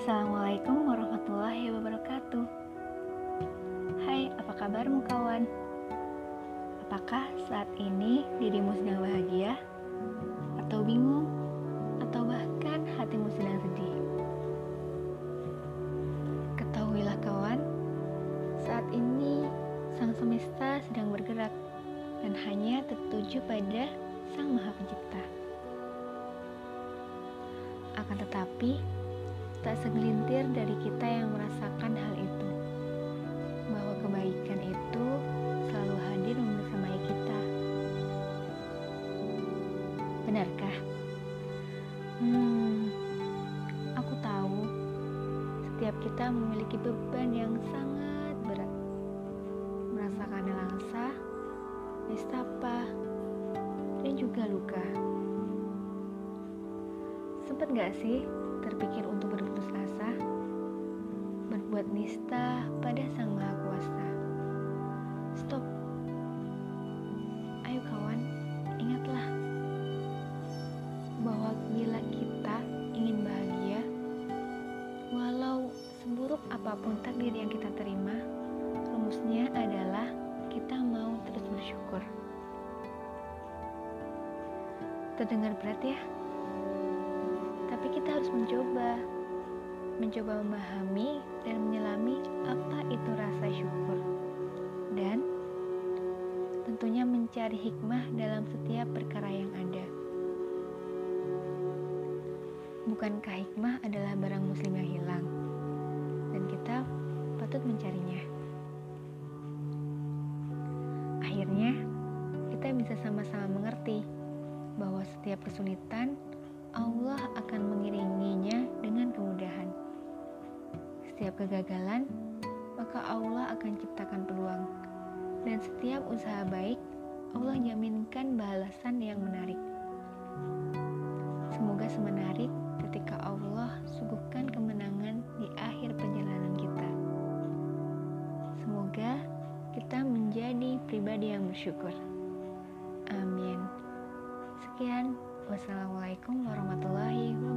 [0.00, 2.44] Assalamualaikum warahmatullahi wabarakatuh
[4.00, 5.44] Hai, apa kabarmu kawan?
[6.88, 9.60] Apakah saat ini dirimu sedang bahagia?
[10.56, 11.28] Atau bingung?
[12.00, 13.94] Atau bahkan hatimu sedang sedih?
[16.56, 17.60] Ketahuilah kawan,
[18.64, 19.44] saat ini
[20.00, 21.52] sang semesta sedang bergerak
[22.24, 23.84] dan hanya tertuju pada
[24.32, 25.29] sang maha pencipta.
[30.40, 32.48] Segelintir dari kita yang merasakan hal itu
[33.68, 35.06] bahwa kebaikan itu
[35.68, 37.40] selalu hadir membersamai kita.
[40.24, 40.76] Benarkah?
[42.24, 42.88] Hmm,
[44.00, 44.60] aku tahu
[45.68, 48.72] setiap kita memiliki beban yang sangat berat.
[49.92, 51.06] Merasakan langsa,
[52.08, 52.88] nestapa,
[54.00, 54.84] dan juga luka.
[57.44, 58.24] Sempat gak sih
[58.64, 59.29] terpikir untuk?
[61.80, 64.06] Berbuat nista pada Sang Maha Kuasa.
[65.32, 65.64] Stop.
[67.64, 68.20] Ayo kawan,
[68.76, 69.24] ingatlah
[71.24, 72.56] bahwa bila kita
[72.92, 73.80] ingin bahagia,
[75.08, 75.72] walau
[76.04, 78.28] seburuk apa pun takdir yang kita terima,
[78.92, 80.04] rumusnya adalah
[80.52, 82.04] kita mau terus bersyukur.
[85.16, 85.96] Terdengar berat ya?
[87.72, 89.09] Tapi kita harus mencoba.
[90.00, 94.00] Mencoba memahami dan menyelami apa itu rasa syukur.
[94.96, 95.20] Dan
[96.64, 99.84] tentunya mencari hikmah dalam setiap perkara yang ada.
[102.88, 105.24] Bukankah hikmah adalah barang muslim yang hilang?
[106.32, 106.80] Dan kita
[107.36, 108.24] patut mencarinya.
[111.20, 111.76] Akhirnya,
[112.56, 114.00] kita bisa sama-sama mengerti
[114.80, 116.16] bahwa setiap kesulitan
[116.72, 119.89] Allah akan mengiringinya dengan kemudahan.
[121.20, 122.08] Setiap kegagalan,
[122.80, 124.64] maka Allah akan ciptakan peluang.
[125.44, 126.80] Dan setiap usaha baik,
[127.36, 129.60] Allah jaminkan balasan yang menarik.
[131.52, 132.48] Semoga semenarik
[132.80, 136.88] ketika Allah suguhkan kemenangan di akhir perjalanan kita.
[138.64, 139.20] Semoga
[139.76, 141.92] kita menjadi pribadi yang bersyukur.
[143.12, 143.60] Amin.
[144.64, 145.20] Sekian,
[145.52, 147.49] wassalamualaikum warahmatullahi wabarakatuh.